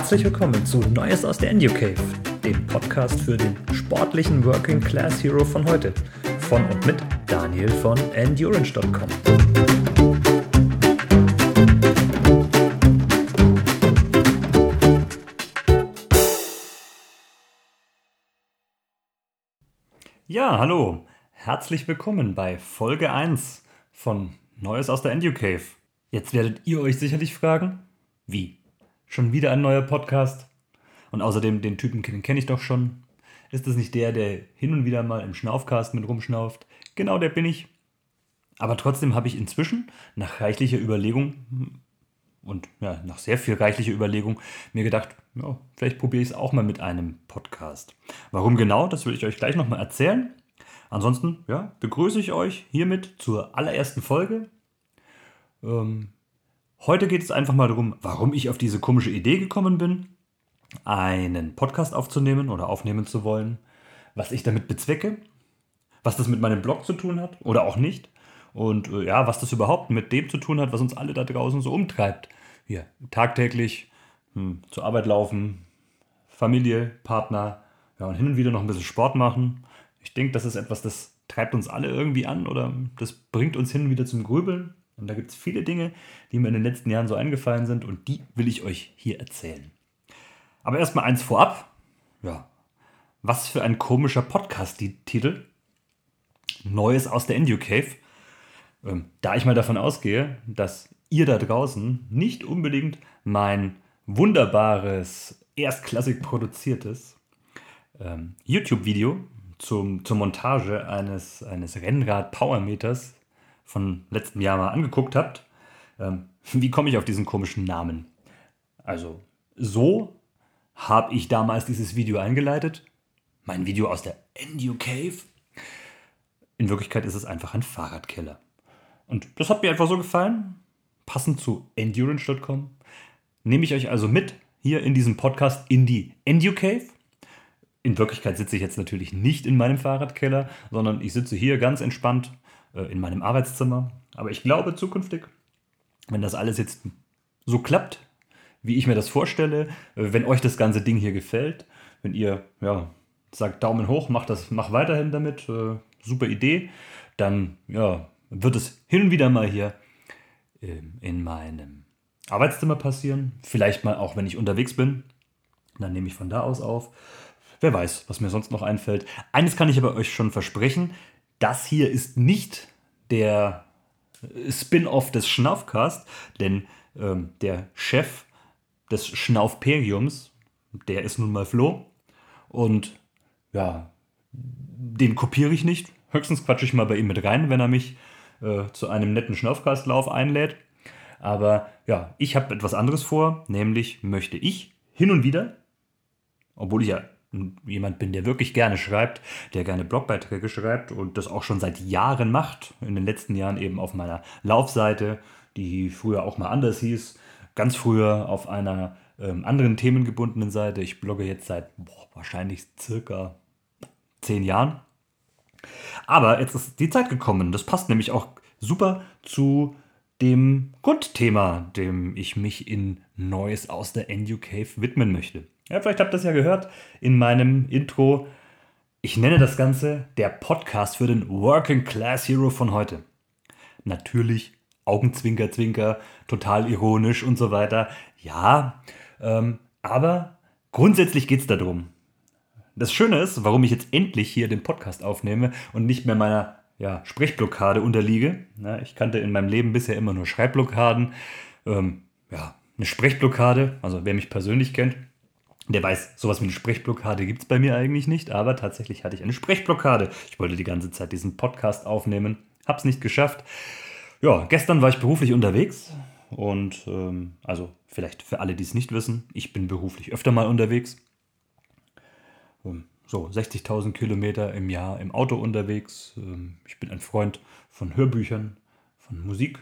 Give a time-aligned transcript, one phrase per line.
[0.00, 2.02] Herzlich willkommen zu Neues aus der Cave,
[2.42, 5.92] dem Podcast für den sportlichen Working Class Hero von heute.
[6.38, 6.96] Von und mit
[7.26, 9.08] Daniel von Endurance.com.
[20.26, 21.06] Ja, hallo.
[21.32, 25.62] Herzlich willkommen bei Folge 1 von Neues aus der Cave.
[26.10, 27.80] Jetzt werdet ihr euch sicherlich fragen,
[28.26, 28.59] wie?
[29.12, 30.46] Schon wieder ein neuer Podcast?
[31.10, 33.02] Und außerdem, den Typen kenne ich doch schon.
[33.50, 36.64] Ist das nicht der, der hin und wieder mal im Schnaufcast mit rumschnauft?
[36.94, 37.66] Genau, der bin ich.
[38.60, 41.34] Aber trotzdem habe ich inzwischen, nach reichlicher Überlegung
[42.44, 44.38] und ja, nach sehr viel reichlicher Überlegung,
[44.72, 47.96] mir gedacht, ja, vielleicht probiere ich es auch mal mit einem Podcast.
[48.30, 50.32] Warum genau, das will ich euch gleich nochmal erzählen.
[50.88, 54.50] Ansonsten, ja, begrüße ich euch hiermit zur allerersten Folge.
[55.64, 56.10] Ähm,
[56.86, 60.08] Heute geht es einfach mal darum, warum ich auf diese komische Idee gekommen bin,
[60.84, 63.58] einen Podcast aufzunehmen oder aufnehmen zu wollen,
[64.14, 65.18] was ich damit bezwecke,
[66.02, 68.08] was das mit meinem Blog zu tun hat oder auch nicht
[68.54, 71.24] und äh, ja, was das überhaupt mit dem zu tun hat, was uns alle da
[71.24, 72.30] draußen so umtreibt.
[72.64, 73.90] Hier, tagtäglich
[74.32, 75.66] hm, zur Arbeit laufen,
[76.28, 77.62] Familie, Partner,
[77.98, 79.66] ja, und hin und wieder noch ein bisschen Sport machen.
[80.00, 83.70] Ich denke, das ist etwas, das treibt uns alle irgendwie an oder das bringt uns
[83.70, 84.74] hin und wieder zum Grübeln.
[85.00, 85.92] Und da gibt es viele Dinge,
[86.30, 89.18] die mir in den letzten Jahren so eingefallen sind und die will ich euch hier
[89.18, 89.70] erzählen.
[90.62, 91.70] Aber erstmal eins vorab.
[92.22, 92.48] Ja,
[93.22, 95.46] was für ein komischer Podcast-Titel.
[96.64, 97.88] Neues aus der Endu Cave.
[98.84, 106.22] Ähm, da ich mal davon ausgehe, dass ihr da draußen nicht unbedingt mein wunderbares, erstklassig
[106.22, 107.16] produziertes
[107.98, 109.24] ähm, YouTube-Video
[109.58, 113.14] zur Montage eines, eines Rennrad-Powermeters
[113.70, 115.46] von letztem Jahr mal angeguckt habt,
[116.00, 118.06] ähm, wie komme ich auf diesen komischen Namen?
[118.82, 119.20] Also,
[119.54, 120.16] so
[120.74, 122.84] habe ich damals dieses Video eingeleitet.
[123.44, 125.14] Mein Video aus der Endu Cave.
[126.58, 128.40] In Wirklichkeit ist es einfach ein Fahrradkeller.
[129.06, 130.56] Und das hat mir einfach so gefallen.
[131.06, 132.70] Passend zu endurance.com
[133.44, 136.86] nehme ich euch also mit hier in diesem Podcast in die Endu Cave.
[137.84, 141.80] In Wirklichkeit sitze ich jetzt natürlich nicht in meinem Fahrradkeller, sondern ich sitze hier ganz
[141.80, 142.32] entspannt
[142.74, 143.90] in meinem Arbeitszimmer.
[144.14, 145.26] Aber ich glaube zukünftig,
[146.08, 146.82] wenn das alles jetzt
[147.46, 147.98] so klappt,
[148.62, 151.66] wie ich mir das vorstelle, äh, wenn euch das ganze Ding hier gefällt,
[152.02, 152.90] wenn ihr ja,
[153.32, 156.70] sagt Daumen hoch, macht das, mach weiterhin damit, äh, super Idee,
[157.16, 159.74] dann ja, wird es hin und wieder mal hier
[160.62, 161.84] ähm, in meinem
[162.28, 163.32] Arbeitszimmer passieren.
[163.42, 165.04] Vielleicht mal auch, wenn ich unterwegs bin.
[165.78, 166.90] Dann nehme ich von da aus auf.
[167.60, 169.04] Wer weiß, was mir sonst noch einfällt.
[169.32, 170.92] Eines kann ich aber euch schon versprechen
[171.40, 172.68] das hier ist nicht
[173.10, 173.64] der
[174.48, 176.06] Spin-off des Schnaufcast,
[176.38, 178.24] denn ähm, der Chef
[178.90, 180.32] des Schnaufperiums,
[180.86, 181.86] der ist nun mal Flo.
[182.48, 182.98] Und
[183.52, 183.90] ja,
[184.32, 185.92] den kopiere ich nicht.
[186.10, 187.96] Höchstens quatsche ich mal bei ihm mit rein, wenn er mich
[188.42, 190.56] äh, zu einem netten Schnaufcastlauf einlädt.
[191.18, 195.56] Aber ja, ich habe etwas anderes vor, nämlich möchte ich hin und wieder,
[196.56, 197.04] obwohl ich ja
[197.64, 199.20] jemand bin, der wirklich gerne schreibt,
[199.54, 202.74] der gerne Blogbeiträge schreibt und das auch schon seit Jahren macht.
[202.80, 205.18] In den letzten Jahren eben auf meiner Laufseite,
[205.56, 207.18] die früher auch mal anders hieß.
[207.54, 210.80] Ganz früher auf einer ähm, anderen themengebundenen Seite.
[210.80, 213.36] Ich blogge jetzt seit boah, wahrscheinlich circa
[214.20, 214.80] zehn Jahren.
[216.06, 217.52] Aber jetzt ist die Zeit gekommen.
[217.52, 219.76] Das passt nämlich auch super zu
[220.20, 225.44] dem Grundthema, dem ich mich in Neues aus der NU Cave widmen möchte.
[225.70, 226.68] Ja, vielleicht habt ihr das ja gehört
[227.00, 228.26] in meinem Intro.
[229.02, 233.04] Ich nenne das Ganze der Podcast für den Working Class Hero von heute.
[233.84, 234.52] Natürlich
[234.84, 237.88] Augenzwinker, Zwinker, total ironisch und so weiter.
[238.18, 238.82] Ja,
[239.20, 240.38] ähm, aber
[240.72, 241.90] grundsätzlich geht es darum.
[242.74, 246.56] Das Schöne ist, warum ich jetzt endlich hier den Podcast aufnehme und nicht mehr meiner
[246.78, 248.46] ja, Sprechblockade unterliege.
[248.60, 251.12] Ja, ich kannte in meinem Leben bisher immer nur Schreibblockaden.
[251.64, 252.02] Ähm,
[252.32, 254.96] ja, eine Sprechblockade, also wer mich persönlich kennt,
[255.68, 259.16] der weiß, sowas wie eine Sprechblockade gibt es bei mir eigentlich nicht, aber tatsächlich hatte
[259.16, 260.10] ich eine Sprechblockade.
[260.30, 263.44] Ich wollte die ganze Zeit diesen Podcast aufnehmen, hab's nicht geschafft.
[264.20, 265.92] Ja, gestern war ich beruflich unterwegs
[266.30, 270.46] und ähm, also vielleicht für alle, die es nicht wissen, ich bin beruflich öfter mal
[270.46, 270.96] unterwegs.
[272.62, 276.12] Um, so 60.000 Kilometer im Jahr im Auto unterwegs.
[276.16, 277.40] Ähm, ich bin ein Freund
[277.70, 278.56] von Hörbüchern,
[278.98, 279.58] von Musik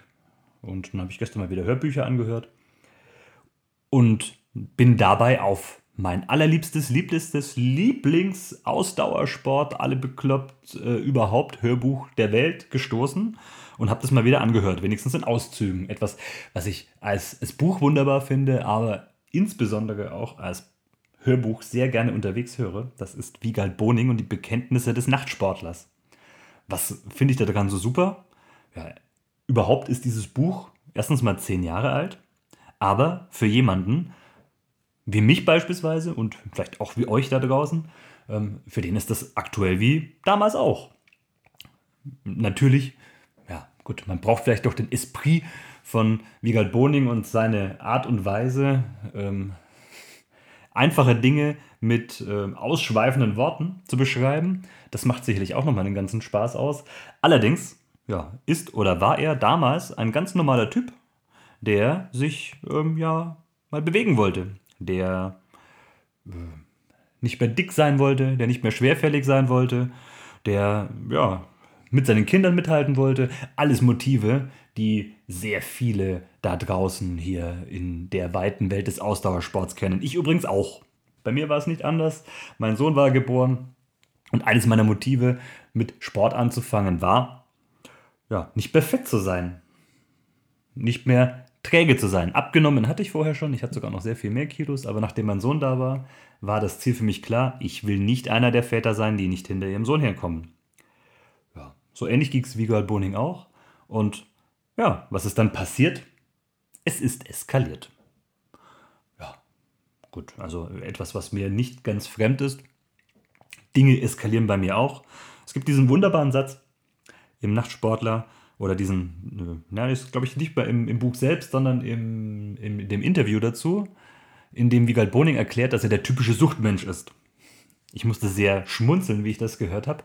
[0.61, 2.49] und dann habe ich gestern mal wieder Hörbücher angehört
[3.91, 12.71] und bin dabei auf mein allerliebstes, lieblichstes Lieblings-Ausdauersport, alle bekloppt äh, überhaupt Hörbuch der Welt
[12.71, 13.37] gestoßen
[13.79, 15.91] und habe das mal wieder angehört, wenigstens in Auszügen.
[15.91, 16.17] Etwas,
[16.53, 20.73] was ich als, als Buch wunderbar finde, aber insbesondere auch als
[21.25, 22.93] Hörbuch sehr gerne unterwegs höre.
[22.97, 25.91] Das ist Wiegald Boning und die Bekenntnisse des Nachtsportlers.
[26.69, 28.25] Was finde ich da dran so super?
[28.77, 28.95] Ja,
[29.49, 32.19] überhaupt ist dieses Buch erstens mal zehn Jahre alt,
[32.79, 34.15] aber für jemanden
[35.11, 37.89] wie mich beispielsweise und vielleicht auch wie euch da draußen,
[38.29, 40.91] ähm, für den ist das aktuell wie damals auch.
[42.25, 42.93] Natürlich,
[43.49, 45.45] ja gut, man braucht vielleicht doch den Esprit
[45.83, 48.85] von Wiegald Boning und seine Art und Weise,
[49.15, 49.55] ähm,
[50.73, 54.65] einfache Dinge mit äh, ausschweifenden Worten zu beschreiben.
[54.91, 56.85] Das macht sicherlich auch nochmal den ganzen Spaß aus.
[57.23, 60.93] Allerdings, ja, ist oder war er damals ein ganz normaler Typ,
[61.63, 63.39] der sich ähm, ja
[63.71, 65.41] mal bewegen wollte, der
[66.27, 66.33] äh,
[67.21, 69.91] nicht mehr dick sein wollte, der nicht mehr schwerfällig sein wollte,
[70.47, 71.45] der ja
[71.91, 73.31] mit seinen Kindern mithalten wollte.
[73.57, 80.03] Alles Motive, die sehr viele da draußen hier in der weiten Welt des Ausdauersports kennen.
[80.03, 80.83] Ich übrigens auch.
[81.25, 82.25] Bei mir war es nicht anders.
[82.59, 83.75] Mein Sohn war geboren
[84.31, 85.39] und eines meiner Motive,
[85.73, 87.47] mit Sport anzufangen, war,
[88.31, 89.63] ja, nicht perfekt zu sein.
[90.75, 92.35] Nicht mehr träge zu sein.
[92.35, 93.53] Abgenommen hatte ich vorher schon.
[93.53, 96.07] Ich hatte sogar noch sehr viel mehr Kilos, aber nachdem mein Sohn da war,
[96.41, 97.57] war das Ziel für mich klar.
[97.61, 100.53] Ich will nicht einer der Väter sein, die nicht hinter ihrem Sohn herkommen.
[101.55, 103.49] Ja, so ähnlich ging es Vigal Boning auch.
[103.87, 104.27] Und
[104.79, 106.03] ja, was ist dann passiert?
[106.85, 107.91] Es ist eskaliert.
[109.21, 109.35] Ja,
[110.11, 112.63] gut, also etwas, was mir nicht ganz fremd ist.
[113.77, 115.03] Dinge eskalieren bei mir auch.
[115.45, 116.61] Es gibt diesen wunderbaren Satz
[117.41, 118.27] im Nachtsportler
[118.59, 122.89] oder diesen, na, ist glaube ich nicht bei im, im Buch selbst, sondern im, in
[122.89, 123.89] dem Interview dazu,
[124.53, 127.13] in dem Wiegald Boning erklärt, dass er der typische Suchtmensch ist.
[127.93, 130.05] Ich musste sehr schmunzeln, wie ich das gehört habe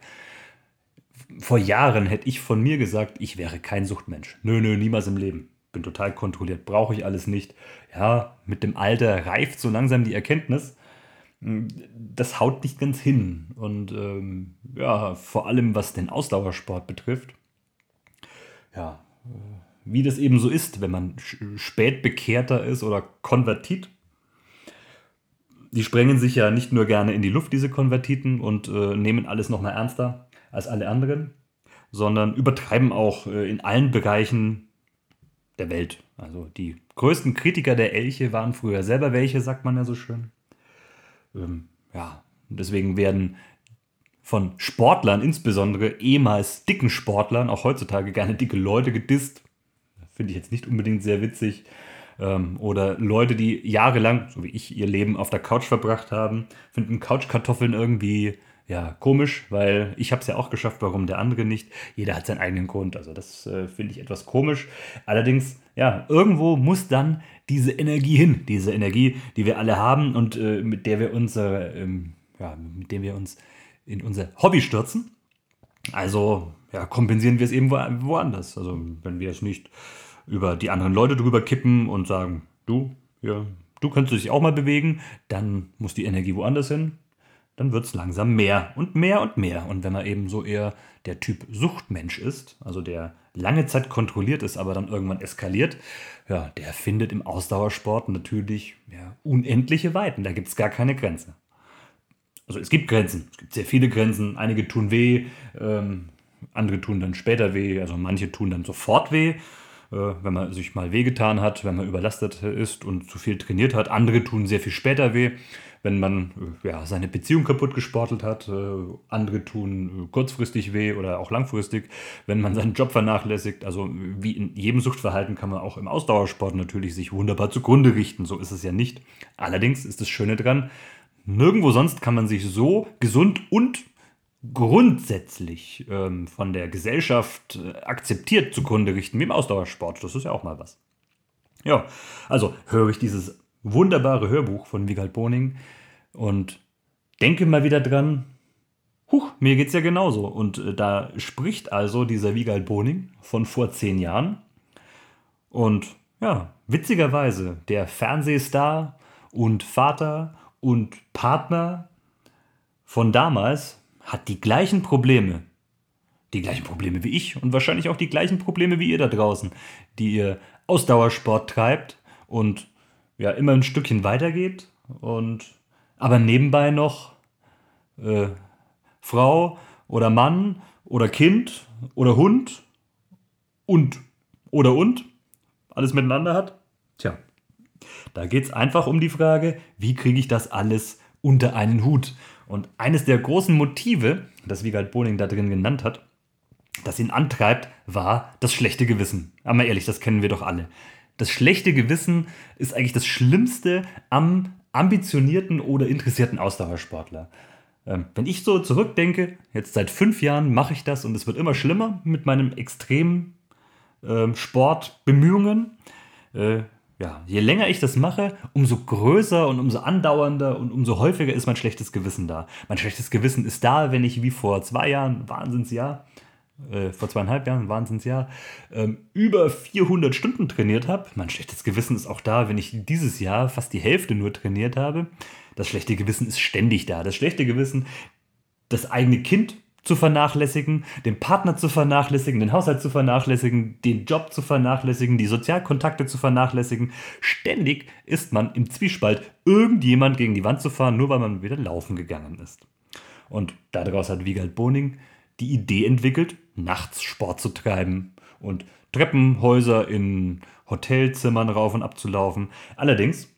[1.40, 4.38] vor Jahren hätte ich von mir gesagt, ich wäre kein Suchtmensch.
[4.44, 5.50] Nö, nö, niemals im Leben.
[5.72, 7.56] Bin total kontrolliert, brauche ich alles nicht.
[7.96, 10.76] Ja, mit dem Alter reift so langsam die Erkenntnis.
[11.42, 13.48] Hm, das haut nicht ganz hin.
[13.56, 17.34] Und ähm, ja, vor allem was den Ausdauersport betrifft.
[18.76, 19.00] Ja,
[19.86, 21.16] wie das eben so ist, wenn man
[21.56, 23.90] spätbekehrter ist oder konvertit.
[25.72, 29.26] Die sprengen sich ja nicht nur gerne in die Luft, diese Konvertiten, und äh, nehmen
[29.26, 31.34] alles noch mal ernster als alle anderen,
[31.92, 34.68] sondern übertreiben auch äh, in allen Bereichen
[35.58, 36.04] der Welt.
[36.18, 40.32] Also die größten Kritiker der Elche waren früher selber welche, sagt man ja so schön.
[41.36, 43.36] Ähm, ja, deswegen werden
[44.24, 49.44] von Sportlern, insbesondere ehemals dicken Sportlern, auch heutzutage gerne dicke Leute gedisst.
[50.14, 51.66] Finde ich jetzt nicht unbedingt sehr witzig.
[52.20, 56.48] Ähm, oder Leute, die jahrelang, so wie ich, ihr Leben auf der Couch verbracht haben,
[56.72, 61.44] finden Couchkartoffeln irgendwie ja, komisch, weil ich habe es ja auch geschafft, warum der andere
[61.44, 61.70] nicht.
[61.98, 62.96] Jeder hat seinen eigenen Grund.
[62.96, 64.70] Also das äh, finde ich etwas komisch.
[65.06, 68.46] Allerdings, ja, irgendwo muss dann diese Energie hin.
[68.48, 72.92] Diese Energie, die wir alle haben und äh, mit der wir unser, ähm, ja, mit
[72.92, 73.38] dem wir uns
[73.86, 75.12] in unser Hobby stürzen.
[75.92, 77.78] Also ja, kompensieren wir es eben wo,
[78.08, 78.58] woanders.
[78.58, 79.70] Also wenn wir es nicht
[80.26, 83.46] über die anderen Leute drüber kippen und sagen, du, ja,
[83.82, 86.94] du könntest dich auch mal bewegen, dann muss die Energie woanders hin
[87.56, 89.68] dann wird es langsam mehr und mehr und mehr.
[89.68, 90.74] Und wenn man eben so eher
[91.06, 95.78] der Typ Suchtmensch ist, also der lange Zeit kontrolliert ist, aber dann irgendwann eskaliert,
[96.28, 100.24] ja, der findet im Ausdauersport natürlich ja, unendliche Weiten.
[100.24, 101.36] Da gibt es gar keine Grenze.
[102.48, 104.38] Also es gibt Grenzen, es gibt sehr viele Grenzen.
[104.38, 105.26] Einige tun weh,
[105.60, 106.10] ähm,
[106.54, 109.36] andere tun dann später weh, also manche tun dann sofort weh
[109.92, 113.74] äh, wenn man sich mal wehgetan hat, wenn man überlastet ist und zu viel trainiert
[113.74, 113.90] hat.
[113.90, 115.32] Andere tun sehr viel später weh
[115.84, 116.32] wenn man
[116.64, 118.48] äh, ja, seine Beziehung kaputt gesportelt hat.
[118.48, 118.54] Äh,
[119.10, 121.90] andere tun äh, kurzfristig weh oder auch langfristig,
[122.26, 123.66] wenn man seinen Job vernachlässigt.
[123.66, 128.26] Also wie in jedem Suchtverhalten kann man auch im Ausdauersport natürlich sich wunderbar zugrunde richten.
[128.26, 129.02] So ist es ja nicht.
[129.38, 130.72] Allerdings ist das Schöne dran,
[131.26, 133.84] nirgendwo sonst kann man sich so gesund und
[134.54, 140.04] grundsätzlich ähm, von der Gesellschaft akzeptiert zugrunde richten wie im Ausdauersport.
[140.04, 140.80] Das ist ja auch mal was.
[141.64, 141.86] Ja,
[142.28, 145.56] also höre ich dieses wunderbare Hörbuch von Wiegald Boning
[146.12, 146.60] und
[147.22, 148.26] denke mal wieder dran,
[149.12, 150.28] huch, mir geht's ja genauso.
[150.28, 154.42] Und äh, da spricht also dieser Wiegald Boning von vor zehn Jahren.
[155.50, 155.88] Und
[156.20, 159.00] ja, witzigerweise, der Fernsehstar
[159.32, 161.90] und Vater und Partner
[162.86, 165.44] von damals hat die gleichen Probleme.
[166.34, 169.52] Die gleichen Probleme wie ich und wahrscheinlich auch die gleichen Probleme wie ihr da draußen,
[170.00, 172.68] die ihr Ausdauersport treibt und
[173.18, 174.70] ja immer ein Stückchen weitergeht
[175.02, 175.46] und
[175.98, 177.12] aber nebenbei noch
[177.98, 178.30] äh,
[179.02, 182.64] Frau oder Mann oder Kind oder Hund
[183.66, 184.00] und
[184.50, 185.04] oder und
[185.70, 186.58] alles miteinander hat.
[186.98, 187.18] Tja,
[188.14, 192.16] Da geht es einfach um die Frage, wie kriege ich das alles unter einen Hut?
[192.48, 196.06] Und eines der großen Motive, das Wiegald Boning da drin genannt hat,
[196.84, 199.32] das ihn antreibt, war das schlechte Gewissen.
[199.44, 200.68] Aber ehrlich, das kennen wir doch alle.
[201.18, 207.30] Das schlechte Gewissen ist eigentlich das Schlimmste am ambitionierten oder interessierten Ausdauersportler.
[207.86, 211.38] Ähm, wenn ich so zurückdenke, jetzt seit fünf Jahren mache ich das und es wird
[211.38, 213.36] immer schlimmer mit meinen extremen
[214.04, 215.78] ähm, Sportbemühungen.
[216.34, 216.64] Äh,
[217.04, 221.46] ja, je länger ich das mache, umso größer und umso andauernder und umso häufiger ist
[221.46, 222.48] mein schlechtes Gewissen da.
[222.70, 226.06] Mein schlechtes Gewissen ist da, wenn ich wie vor zwei Jahren, Wahnsinnsjahr,
[226.72, 228.30] äh, vor zweieinhalb Jahren, Wahnsinnsjahr,
[228.72, 231.08] ähm, über 400 Stunden trainiert habe.
[231.16, 234.78] Mein schlechtes Gewissen ist auch da, wenn ich dieses Jahr fast die Hälfte nur trainiert
[234.78, 235.08] habe.
[235.56, 237.04] Das schlechte Gewissen ist ständig da.
[237.04, 237.86] Das schlechte Gewissen,
[238.70, 244.32] das eigene Kind zu vernachlässigen, den Partner zu vernachlässigen, den Haushalt zu vernachlässigen, den Job
[244.32, 246.92] zu vernachlässigen, die Sozialkontakte zu vernachlässigen.
[247.20, 251.58] Ständig ist man im Zwiespalt, irgendjemand gegen die Wand zu fahren, nur weil man wieder
[251.58, 252.66] laufen gegangen ist.
[253.30, 254.98] Und daraus hat Wiegald Boning
[255.40, 262.08] die Idee entwickelt, nachts Sport zu treiben und Treppenhäuser in Hotelzimmern rauf und ab zu
[262.08, 262.50] laufen.
[262.76, 263.34] Allerdings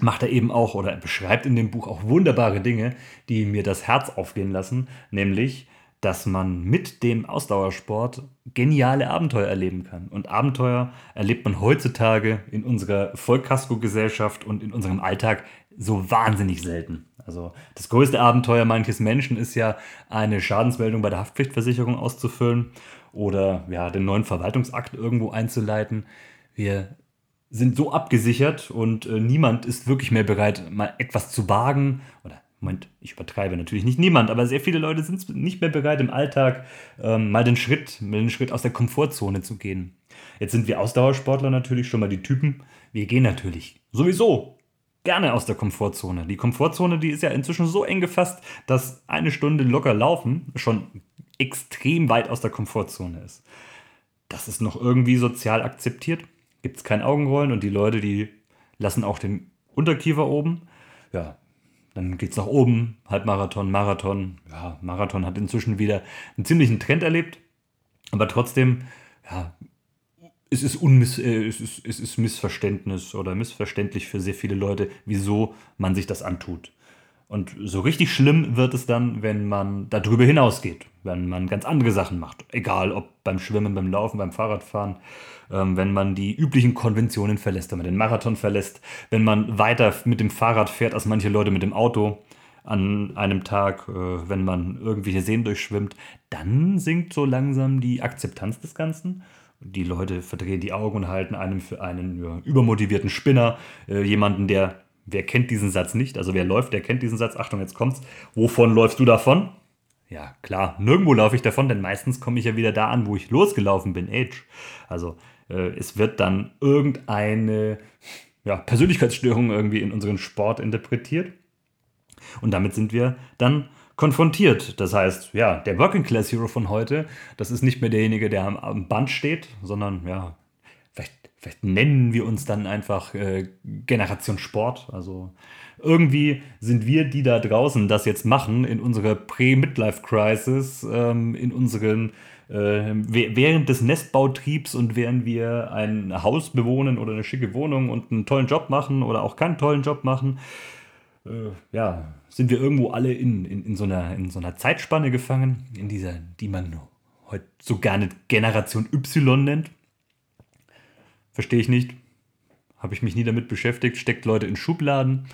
[0.00, 2.94] macht er eben auch oder er beschreibt in dem Buch auch wunderbare Dinge,
[3.28, 5.66] die mir das Herz aufgehen lassen, nämlich
[6.02, 10.08] dass man mit dem Ausdauersport geniale Abenteuer erleben kann.
[10.08, 15.44] Und Abenteuer erlebt man heutzutage in unserer Vollkasko-Gesellschaft und in unserem Alltag
[15.78, 17.06] so wahnsinnig selten.
[17.24, 19.76] Also das größte Abenteuer manches Menschen ist ja,
[20.08, 22.72] eine Schadensmeldung bei der Haftpflichtversicherung auszufüllen
[23.12, 26.06] oder ja, den neuen Verwaltungsakt irgendwo einzuleiten.
[26.52, 26.96] Wir
[27.48, 32.00] sind so abgesichert und äh, niemand ist wirklich mehr bereit, mal etwas zu wagen.
[32.24, 36.00] Oder, Moment, ich übertreibe natürlich nicht niemand, aber sehr viele Leute sind nicht mehr bereit,
[36.00, 36.64] im Alltag
[37.02, 39.96] ähm, mal den Schritt, mal den Schritt aus der Komfortzone zu gehen.
[40.40, 42.62] Jetzt sind wir Ausdauersportler natürlich schon mal die Typen.
[42.92, 44.58] Wir gehen natürlich sowieso
[45.04, 46.26] gerne aus der Komfortzone.
[46.26, 51.02] Die Komfortzone, die ist ja inzwischen so eng gefasst, dass eine Stunde locker laufen schon
[51.38, 53.42] extrem weit aus der Komfortzone ist.
[54.28, 56.22] Das ist noch irgendwie sozial akzeptiert
[56.62, 58.28] gibt es kein Augenrollen und die Leute, die
[58.78, 60.62] lassen auch den Unterkiefer oben.
[61.12, 61.36] Ja,
[61.94, 64.38] dann geht es nach oben, Halbmarathon, Marathon.
[64.50, 66.02] Ja, Marathon hat inzwischen wieder
[66.36, 67.38] einen ziemlichen Trend erlebt,
[68.10, 68.82] aber trotzdem,
[69.30, 69.54] ja,
[70.50, 74.90] es ist, Unmiss, äh, es, ist, es ist Missverständnis oder missverständlich für sehr viele Leute,
[75.06, 76.72] wieso man sich das antut.
[77.26, 81.90] Und so richtig schlimm wird es dann, wenn man darüber hinausgeht, wenn man ganz andere
[81.90, 82.44] Sachen macht.
[82.52, 84.96] Egal ob beim Schwimmen, beim Laufen, beim Fahrradfahren,
[85.50, 88.80] ähm, wenn man die üblichen Konventionen verlässt, wenn man den Marathon verlässt,
[89.10, 92.18] wenn man weiter mit dem Fahrrad fährt als manche Leute mit dem Auto
[92.64, 93.92] an einem Tag, äh,
[94.28, 95.96] wenn man irgendwelche Seen durchschwimmt,
[96.30, 99.22] dann sinkt so langsam die Akzeptanz des Ganzen.
[99.60, 104.48] Die Leute verdrehen die Augen und halten einen für einen ja, übermotivierten Spinner, äh, jemanden,
[104.48, 106.16] der Wer kennt diesen Satz nicht?
[106.16, 107.36] Also wer läuft, der kennt diesen Satz.
[107.36, 108.00] Achtung, jetzt kommt's.
[108.34, 109.48] Wovon läufst du davon?
[110.12, 113.16] Ja, klar, nirgendwo laufe ich davon, denn meistens komme ich ja wieder da an, wo
[113.16, 114.10] ich losgelaufen bin.
[114.10, 114.44] Age.
[114.86, 115.16] Also
[115.48, 117.78] äh, es wird dann irgendeine
[118.44, 121.32] ja, Persönlichkeitsstörung irgendwie in unseren Sport interpretiert.
[122.42, 124.78] Und damit sind wir dann konfrontiert.
[124.80, 127.06] Das heißt, ja, der Working Class Hero von heute,
[127.38, 130.36] das ist nicht mehr derjenige, der am, am Band steht, sondern ja,
[130.92, 134.90] vielleicht nennen wir uns dann einfach äh, Generation Sport.
[134.92, 135.32] Also
[135.82, 142.12] irgendwie sind wir, die da draußen das jetzt machen, in unserer Pre-Midlife-Crisis, ähm, in unseren
[142.48, 148.12] äh, während des Nestbautriebs und während wir ein Haus bewohnen oder eine schicke Wohnung und
[148.12, 150.38] einen tollen Job machen oder auch keinen tollen Job machen,
[151.24, 155.10] äh, ja, sind wir irgendwo alle in, in, in, so einer, in so einer Zeitspanne
[155.10, 156.80] gefangen, in dieser, die man
[157.30, 159.70] heute so gerne Generation Y nennt.
[161.32, 161.94] Verstehe ich nicht.
[162.76, 163.96] Habe ich mich nie damit beschäftigt.
[163.96, 165.26] Steckt Leute in Schubladen.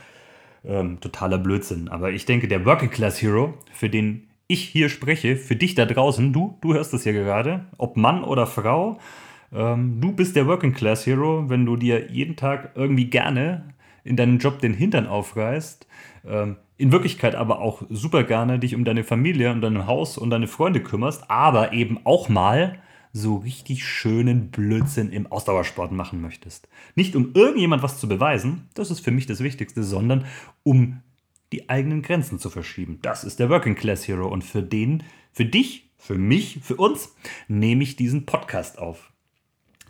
[0.64, 1.88] Ähm, totaler Blödsinn.
[1.88, 5.84] Aber ich denke, der Working Class Hero, für den ich hier spreche, für dich da
[5.84, 8.98] draußen, du, du hörst das hier gerade, ob Mann oder Frau,
[9.52, 13.74] ähm, du bist der Working Class Hero, wenn du dir jeden Tag irgendwie gerne
[14.04, 15.86] in deinem Job den Hintern aufreißt,
[16.26, 20.30] ähm, in Wirklichkeit aber auch super gerne dich um deine Familie und dein Haus und
[20.30, 22.78] deine Freunde kümmerst, aber eben auch mal
[23.12, 26.68] so richtig schönen Blödsinn im Ausdauersport machen möchtest.
[26.94, 30.26] Nicht um irgendjemand was zu beweisen, das ist für mich das Wichtigste, sondern
[30.62, 31.02] um
[31.52, 32.98] die eigenen Grenzen zu verschieben.
[33.02, 37.14] Das ist der Working Class Hero und für den, für dich, für mich, für uns
[37.48, 39.12] nehme ich diesen Podcast auf.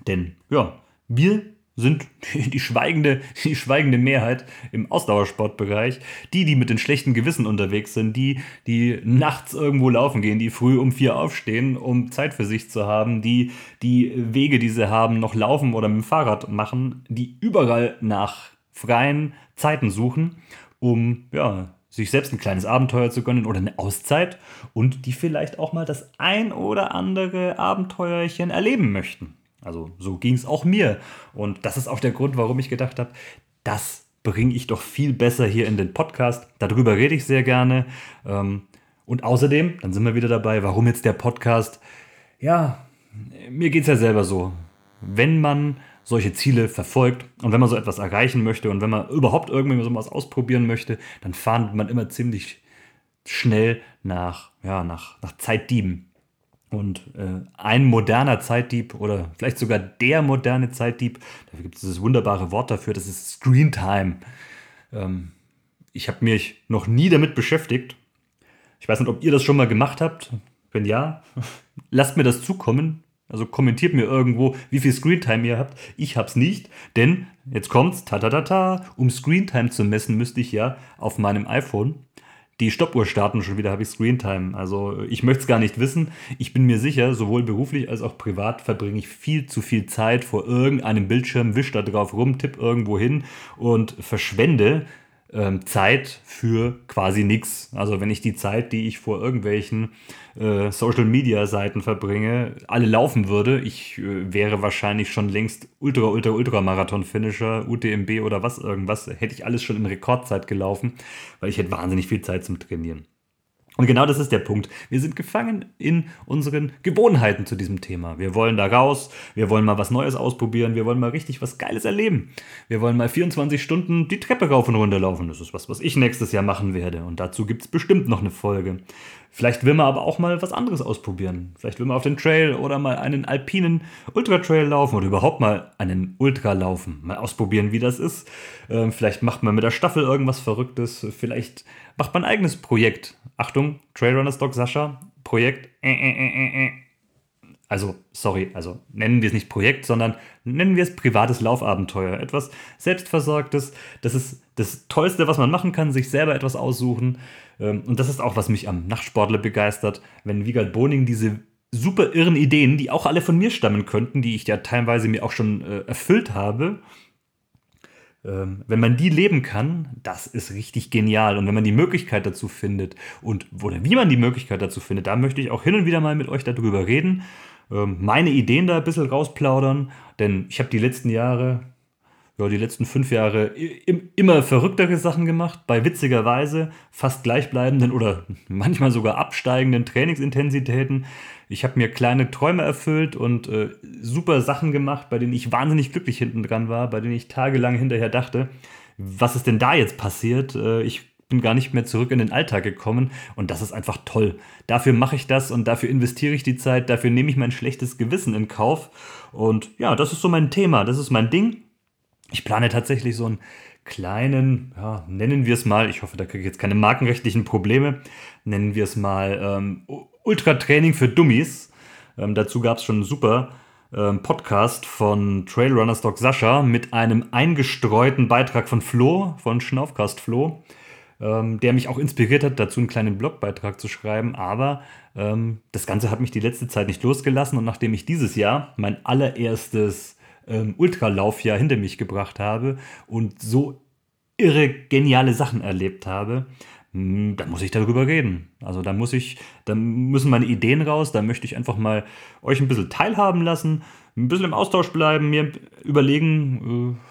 [0.06, 6.00] Denn ja, wir sind die schweigende, die schweigende Mehrheit im Ausdauersportbereich.
[6.34, 10.50] Die, die mit den schlechten Gewissen unterwegs sind, die, die nachts irgendwo laufen gehen, die
[10.50, 14.90] früh um vier aufstehen, um Zeit für sich zu haben, die die Wege, die sie
[14.90, 20.36] haben, noch laufen oder mit dem Fahrrad machen, die überall nach freien Zeiten suchen,
[20.80, 24.38] um ja, sich selbst ein kleines Abenteuer zu gönnen oder eine Auszeit
[24.72, 29.37] und die vielleicht auch mal das ein oder andere Abenteuerchen erleben möchten.
[29.62, 30.98] Also so ging es auch mir.
[31.34, 33.10] Und das ist auch der Grund, warum ich gedacht habe,
[33.64, 36.48] das bringe ich doch viel besser hier in den Podcast.
[36.58, 37.86] Darüber rede ich sehr gerne.
[38.26, 38.62] Ähm,
[39.06, 41.80] und außerdem, dann sind wir wieder dabei, warum jetzt der Podcast?
[42.38, 42.86] Ja,
[43.50, 44.52] mir geht es ja selber so.
[45.00, 49.08] Wenn man solche Ziele verfolgt und wenn man so etwas erreichen möchte und wenn man
[49.08, 52.62] überhaupt irgendwie so was ausprobieren möchte, dann fahndet man immer ziemlich
[53.26, 56.07] schnell nach, ja, nach, nach Zeitdieben.
[56.70, 61.18] Und äh, ein moderner Zeitdieb oder vielleicht sogar der moderne Zeitdieb,
[61.50, 64.16] da gibt es dieses wunderbare Wort dafür, das ist Screen Time.
[64.92, 65.32] Ähm,
[65.92, 67.96] ich habe mich noch nie damit beschäftigt.
[68.80, 70.30] Ich weiß nicht, ob ihr das schon mal gemacht habt.
[70.70, 71.22] Wenn ja,
[71.90, 73.02] lasst mir das zukommen.
[73.30, 75.78] Also kommentiert mir irgendwo, wie viel Screentime ihr habt.
[75.98, 80.40] Ich hab's nicht, denn jetzt kommt's, ta ta ta ta, um Screentime zu messen, müsste
[80.40, 81.96] ich ja auf meinem iPhone
[82.60, 84.56] die Stoppuhr starten schon wieder, habe ich Screentime.
[84.56, 86.08] Also ich möchte es gar nicht wissen.
[86.38, 90.24] Ich bin mir sicher, sowohl beruflich als auch privat verbringe ich viel zu viel Zeit
[90.24, 93.24] vor irgendeinem Bildschirm, wisch da drauf rum, tipp irgendwo hin
[93.56, 94.86] und verschwende
[95.32, 97.70] ähm, Zeit für quasi nichts.
[97.74, 99.92] Also wenn ich die Zeit, die ich vor irgendwelchen
[100.36, 107.68] äh, Social-Media-Seiten verbringe, alle laufen würde, ich äh, wäre wahrscheinlich schon längst Ultra, Ultra, Ultra-Marathon-Finisher,
[107.68, 110.94] UTMB oder was irgendwas, hätte ich alles schon in Rekordzeit gelaufen,
[111.40, 113.06] weil ich hätte wahnsinnig viel Zeit zum Trainieren.
[113.78, 114.68] Und genau das ist der Punkt.
[114.90, 118.18] Wir sind gefangen in unseren Gewohnheiten zu diesem Thema.
[118.18, 121.58] Wir wollen da raus, wir wollen mal was Neues ausprobieren, wir wollen mal richtig was
[121.58, 122.30] Geiles erleben.
[122.66, 125.28] Wir wollen mal 24 Stunden die Treppe rauf und runter laufen.
[125.28, 127.04] Das ist was, was ich nächstes Jahr machen werde.
[127.04, 128.78] Und dazu gibt es bestimmt noch eine Folge.
[129.30, 131.54] Vielleicht will man aber auch mal was anderes ausprobieren.
[131.58, 133.82] Vielleicht will man auf den Trail oder mal einen alpinen
[134.14, 136.98] Ultra-Trail laufen oder überhaupt mal einen Ultra laufen.
[137.02, 138.28] Mal ausprobieren, wie das ist.
[138.68, 141.06] Ähm, vielleicht macht man mit der Staffel irgendwas Verrücktes.
[141.16, 141.64] Vielleicht
[141.96, 143.16] macht man ein eigenes Projekt.
[143.38, 145.70] Achtung, Trailrunners Dog Sascha, Projekt.
[145.80, 146.70] Äh, äh, äh, äh,
[147.68, 152.18] also, sorry, also nennen wir es nicht Projekt, sondern nennen wir es privates Laufabenteuer.
[152.18, 153.72] Etwas Selbstversorgtes.
[154.00, 157.18] Das ist das Tollste, was man machen kann, sich selber etwas aussuchen.
[157.60, 162.14] Ähm, und das ist auch, was mich am Nachtsportler begeistert, wenn Wiegald Boning diese super
[162.14, 165.32] irren Ideen, die auch alle von mir stammen könnten, die ich ja teilweise mir auch
[165.32, 166.80] schon äh, erfüllt habe,
[168.22, 171.38] wenn man die leben kann, das ist richtig genial.
[171.38, 175.06] Und wenn man die Möglichkeit dazu findet und oder wie man die Möglichkeit dazu findet,
[175.06, 177.22] da möchte ich auch hin und wieder mal mit euch darüber reden,
[177.70, 181.60] ähm, meine Ideen da ein bisschen rausplaudern, denn ich habe die letzten Jahre,
[182.38, 183.50] ja, die letzten fünf Jahre
[184.14, 191.06] immer verrücktere Sachen gemacht, bei witzigerweise fast gleichbleibenden oder manchmal sogar absteigenden Trainingsintensitäten.
[191.48, 193.70] Ich habe mir kleine Träume erfüllt und äh,
[194.00, 197.76] super Sachen gemacht, bei denen ich wahnsinnig glücklich hinten dran war, bei denen ich tagelang
[197.76, 198.48] hinterher dachte,
[198.98, 200.54] was ist denn da jetzt passiert?
[200.54, 203.98] Äh, ich bin gar nicht mehr zurück in den Alltag gekommen und das ist einfach
[204.04, 204.38] toll.
[204.66, 207.98] Dafür mache ich das und dafür investiere ich die Zeit, dafür nehme ich mein schlechtes
[207.98, 208.90] Gewissen in Kauf
[209.32, 211.64] und ja, das ist so mein Thema, das ist mein Ding.
[212.30, 213.38] Ich plane tatsächlich so einen
[213.84, 218.02] kleinen, ja, nennen wir es mal, ich hoffe, da kriege ich jetzt keine markenrechtlichen Probleme,
[218.44, 219.86] nennen wir es mal ähm,
[220.24, 221.72] Ultra-Training für Dummies.
[222.18, 223.50] Ähm, dazu gab es schon einen super
[223.94, 230.62] ähm, Podcast von Trailrunners Dog Sascha mit einem eingestreuten Beitrag von Flo, von Schnaufcast Flo,
[231.20, 234.34] ähm, der mich auch inspiriert hat, dazu einen kleinen Blogbeitrag zu schreiben.
[234.34, 234.82] Aber
[235.16, 238.74] ähm, das Ganze hat mich die letzte Zeit nicht losgelassen und nachdem ich dieses Jahr
[238.76, 240.17] mein allererstes
[240.48, 243.80] ähm, Ultralaufjahr hinter mich gebracht habe und so
[244.36, 246.46] irre geniale Sachen erlebt habe,
[246.92, 248.48] hm, da muss ich darüber reden.
[248.62, 252.04] Also da muss ich, da müssen meine Ideen raus, da möchte ich einfach mal
[252.42, 253.82] euch ein bisschen teilhaben lassen,
[254.16, 255.52] ein bisschen im Austausch bleiben, mir
[255.84, 257.08] überlegen, äh,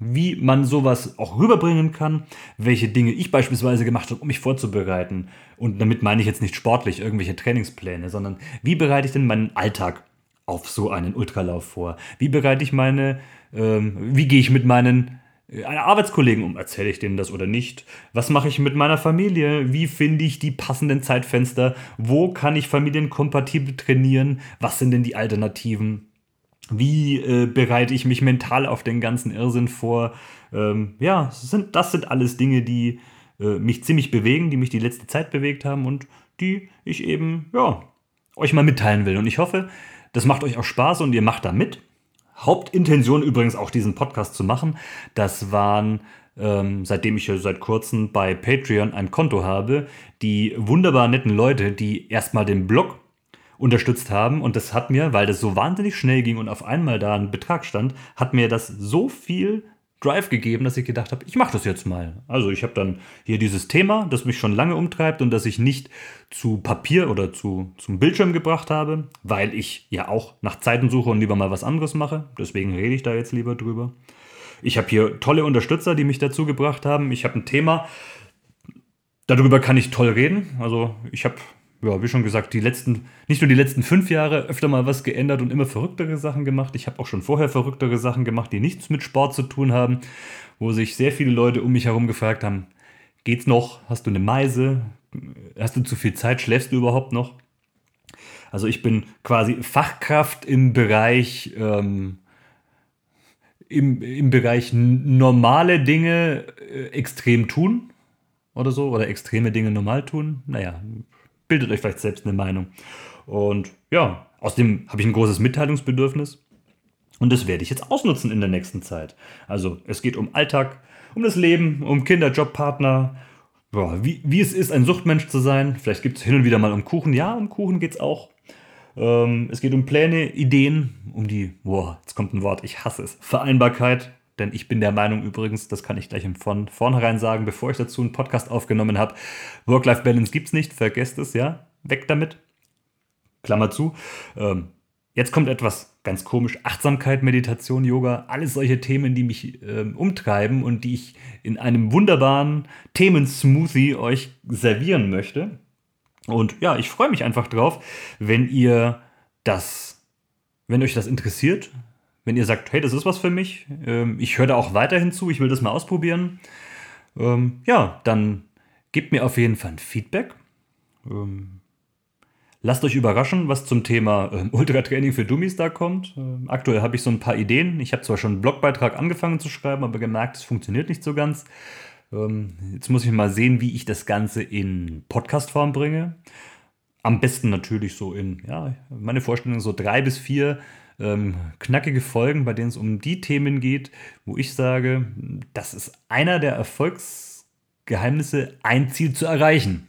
[0.00, 2.24] wie man sowas auch rüberbringen kann,
[2.56, 5.28] welche Dinge ich beispielsweise gemacht habe, um mich vorzubereiten.
[5.58, 9.54] Und damit meine ich jetzt nicht sportlich irgendwelche Trainingspläne, sondern wie bereite ich denn meinen
[9.54, 10.02] Alltag
[10.50, 11.96] auf so einen Ultralauf vor?
[12.18, 13.20] Wie bereite ich meine,
[13.54, 16.56] ähm, wie gehe ich mit meinen äh, Arbeitskollegen um?
[16.56, 17.86] Erzähle ich denen das oder nicht?
[18.12, 19.72] Was mache ich mit meiner Familie?
[19.72, 21.74] Wie finde ich die passenden Zeitfenster?
[21.96, 24.40] Wo kann ich familienkompatibel trainieren?
[24.58, 26.08] Was sind denn die Alternativen?
[26.70, 30.14] Wie äh, bereite ich mich mental auf den ganzen Irrsinn vor?
[30.52, 33.00] Ähm, ja, sind, das sind alles Dinge, die
[33.40, 36.06] äh, mich ziemlich bewegen, die mich die letzte Zeit bewegt haben und
[36.40, 37.82] die ich eben, ja,
[38.36, 39.16] euch mal mitteilen will.
[39.16, 39.68] Und ich hoffe,
[40.12, 41.80] das macht euch auch Spaß und ihr macht da mit.
[42.36, 44.78] Hauptintention übrigens auch diesen Podcast zu machen,
[45.14, 46.00] das waren,
[46.38, 49.88] ähm, seitdem ich seit kurzem bei Patreon ein Konto habe,
[50.22, 52.98] die wunderbar netten Leute, die erstmal den Blog
[53.58, 54.40] unterstützt haben.
[54.40, 57.30] Und das hat mir, weil das so wahnsinnig schnell ging und auf einmal da ein
[57.30, 59.64] Betrag stand, hat mir das so viel
[60.00, 62.22] Drive gegeben, dass ich gedacht habe, ich mache das jetzt mal.
[62.26, 65.58] Also ich habe dann hier dieses Thema, das mich schon lange umtreibt und das ich
[65.58, 65.90] nicht
[66.30, 71.10] zu Papier oder zu, zum Bildschirm gebracht habe, weil ich ja auch nach Zeiten suche
[71.10, 72.30] und lieber mal was anderes mache.
[72.38, 73.92] Deswegen rede ich da jetzt lieber drüber.
[74.62, 77.12] Ich habe hier tolle Unterstützer, die mich dazu gebracht haben.
[77.12, 77.86] Ich habe ein Thema,
[79.26, 80.56] darüber kann ich toll reden.
[80.60, 81.36] Also ich habe
[81.82, 85.02] ja, wie schon gesagt, die letzten, nicht nur die letzten fünf Jahre öfter mal was
[85.02, 86.76] geändert und immer verrücktere Sachen gemacht.
[86.76, 90.00] Ich habe auch schon vorher verrücktere Sachen gemacht, die nichts mit Sport zu tun haben,
[90.58, 92.66] wo sich sehr viele Leute um mich herum gefragt haben,
[93.24, 93.80] geht's noch?
[93.88, 94.82] Hast du eine Meise?
[95.58, 96.40] Hast du zu viel Zeit?
[96.40, 97.34] Schläfst du überhaupt noch?
[98.50, 102.18] Also ich bin quasi Fachkraft im Bereich, ähm,
[103.68, 107.92] im, im Bereich normale Dinge äh, extrem tun
[108.54, 110.42] oder so, oder extreme Dinge normal tun.
[110.46, 110.82] Naja,
[111.50, 112.68] bildet euch vielleicht selbst eine Meinung.
[113.26, 116.42] Und ja, außerdem habe ich ein großes Mitteilungsbedürfnis.
[117.18, 119.14] Und das werde ich jetzt ausnutzen in der nächsten Zeit.
[119.46, 120.80] Also es geht um Alltag,
[121.14, 123.16] um das Leben, um Kinder, Job, Partner,
[123.70, 125.76] boah, wie, wie es ist, ein Suchtmensch zu sein.
[125.76, 127.12] Vielleicht gibt es hin und wieder mal um Kuchen.
[127.12, 128.30] Ja, um Kuchen geht es auch.
[128.96, 133.02] Ähm, es geht um Pläne, Ideen, um die, boah, jetzt kommt ein Wort, ich hasse
[133.02, 134.12] es, Vereinbarkeit.
[134.40, 137.76] Denn ich bin der Meinung übrigens, das kann ich gleich von vornherein sagen, bevor ich
[137.76, 139.14] dazu einen Podcast aufgenommen habe,
[139.66, 142.38] Work-Life-Balance gibt es nicht, vergesst es, ja, weg damit.
[143.42, 143.94] Klammer zu.
[144.36, 144.68] Ähm,
[145.14, 146.58] jetzt kommt etwas ganz komisch.
[146.62, 151.92] Achtsamkeit, Meditation, Yoga, alles solche Themen, die mich ähm, umtreiben und die ich in einem
[151.92, 155.58] wunderbaren Themen-Smoothie euch servieren möchte.
[156.26, 157.84] Und ja, ich freue mich einfach drauf,
[158.18, 159.02] wenn ihr
[159.44, 160.02] das,
[160.66, 161.70] wenn euch das interessiert,
[162.24, 165.12] wenn ihr sagt, hey, das ist was für mich, ähm, ich höre da auch weiterhin
[165.12, 166.40] zu, ich will das mal ausprobieren,
[167.16, 168.44] ähm, ja, dann
[168.92, 170.34] gebt mir auf jeden Fall ein Feedback.
[171.08, 171.60] Ähm,
[172.62, 176.14] lasst euch überraschen, was zum Thema ähm, Ultratraining für Dummies da kommt.
[176.16, 177.80] Ähm, aktuell habe ich so ein paar Ideen.
[177.80, 181.14] Ich habe zwar schon einen Blogbeitrag angefangen zu schreiben, aber gemerkt, es funktioniert nicht so
[181.14, 181.44] ganz.
[182.12, 186.16] Ähm, jetzt muss ich mal sehen, wie ich das Ganze in Podcastform bringe.
[187.02, 190.58] Am besten natürlich so in, ja, meine Vorstellung so drei bis vier
[191.00, 193.90] ähm, knackige Folgen, bei denen es um die Themen geht,
[194.26, 195.06] wo ich sage,
[195.54, 199.88] das ist einer der Erfolgsgeheimnisse, ein Ziel zu erreichen.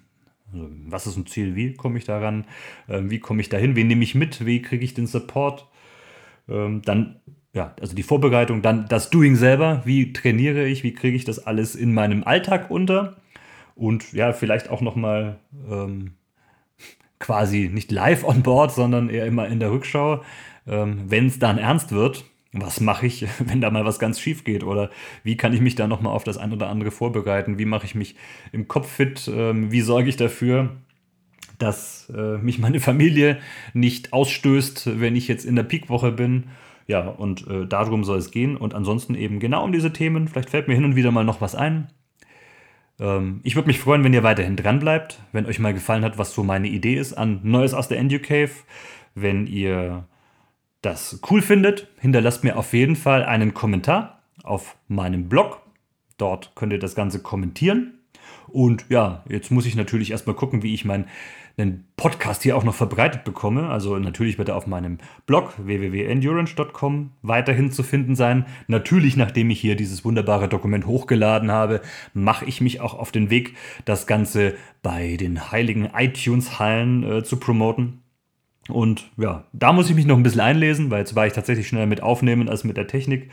[0.52, 1.56] Also, was ist ein Ziel?
[1.56, 2.46] Wie komme ich daran?
[2.90, 3.76] Ähm, wie komme ich dahin?
[3.76, 4.46] Wen nehme ich mit?
[4.46, 5.68] Wie kriege ich den Support?
[6.50, 7.20] Ähm, dann,
[7.54, 9.82] ja, also die Vorbereitung, dann das Doing selber.
[9.86, 10.84] Wie trainiere ich?
[10.84, 13.18] Wie kriege ich das alles in meinem Alltag unter?
[13.76, 16.14] Und ja, vielleicht auch nochmal ähm,
[17.20, 20.24] quasi nicht live on board, sondern eher immer in der Rückschau
[20.68, 24.44] ähm, wenn es dann ernst wird, was mache ich, wenn da mal was ganz schief
[24.44, 24.64] geht?
[24.64, 24.90] Oder
[25.24, 27.58] wie kann ich mich da nochmal auf das ein oder andere vorbereiten?
[27.58, 28.16] Wie mache ich mich
[28.52, 29.30] im Kopf fit?
[29.34, 30.78] Ähm, wie sorge ich dafür,
[31.60, 33.40] dass äh, mich meine Familie
[33.74, 36.46] nicht ausstößt, wenn ich jetzt in der Peakwoche bin?
[36.88, 38.58] Ja, und äh, darum soll es gehen.
[38.58, 40.28] Und ansonsten eben genau um diese Themen.
[40.28, 41.88] Vielleicht fällt mir hin und wieder mal noch was ein.
[43.00, 46.18] Ähm, ich würde mich freuen, wenn ihr weiterhin dran bleibt, wenn euch mal gefallen hat,
[46.18, 48.52] was so meine Idee ist an Neues aus der EnduCave.
[49.16, 50.06] Wenn ihr
[50.82, 55.62] das cool findet, hinterlasst mir auf jeden Fall einen Kommentar auf meinem Blog.
[56.18, 58.00] Dort könnt ihr das Ganze kommentieren.
[58.48, 61.08] Und ja, jetzt muss ich natürlich erstmal gucken, wie ich meinen
[61.96, 63.70] Podcast hier auch noch verbreitet bekomme.
[63.70, 68.46] Also natürlich wird er auf meinem Blog www.endurance.com weiterhin zu finden sein.
[68.68, 71.82] Natürlich, nachdem ich hier dieses wunderbare Dokument hochgeladen habe,
[72.14, 77.38] mache ich mich auch auf den Weg, das Ganze bei den heiligen iTunes-Hallen äh, zu
[77.38, 78.02] promoten.
[78.70, 81.68] Und ja, da muss ich mich noch ein bisschen einlesen, weil jetzt war ich tatsächlich
[81.68, 83.32] schneller mit Aufnehmen als mit der Technik,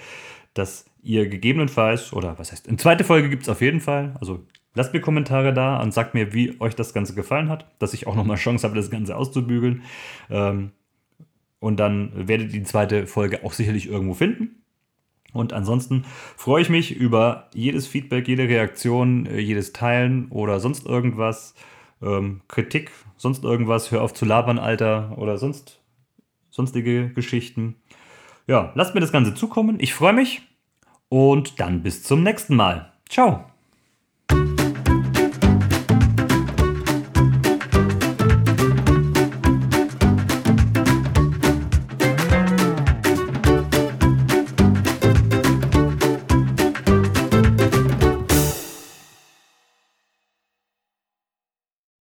[0.54, 4.14] dass ihr gegebenenfalls, oder was heißt, eine zweite Folge gibt es auf jeden Fall.
[4.20, 7.94] Also lasst mir Kommentare da und sagt mir, wie euch das Ganze gefallen hat, dass
[7.94, 9.82] ich auch nochmal Chance habe, das Ganze auszubügeln.
[10.30, 10.72] Ähm,
[11.60, 14.62] und dann werdet ihr die zweite Folge auch sicherlich irgendwo finden.
[15.32, 16.04] Und ansonsten
[16.36, 21.54] freue ich mich über jedes Feedback, jede Reaktion, äh, jedes Teilen oder sonst irgendwas
[22.02, 25.80] ähm, Kritik, sonst irgendwas, hör auf zu labern, Alter, oder sonst
[26.50, 27.76] sonstige Geschichten.
[28.46, 29.78] Ja, lasst mir das Ganze zukommen.
[29.80, 30.42] Ich freue mich
[31.08, 32.92] und dann bis zum nächsten Mal.
[33.08, 33.47] Ciao.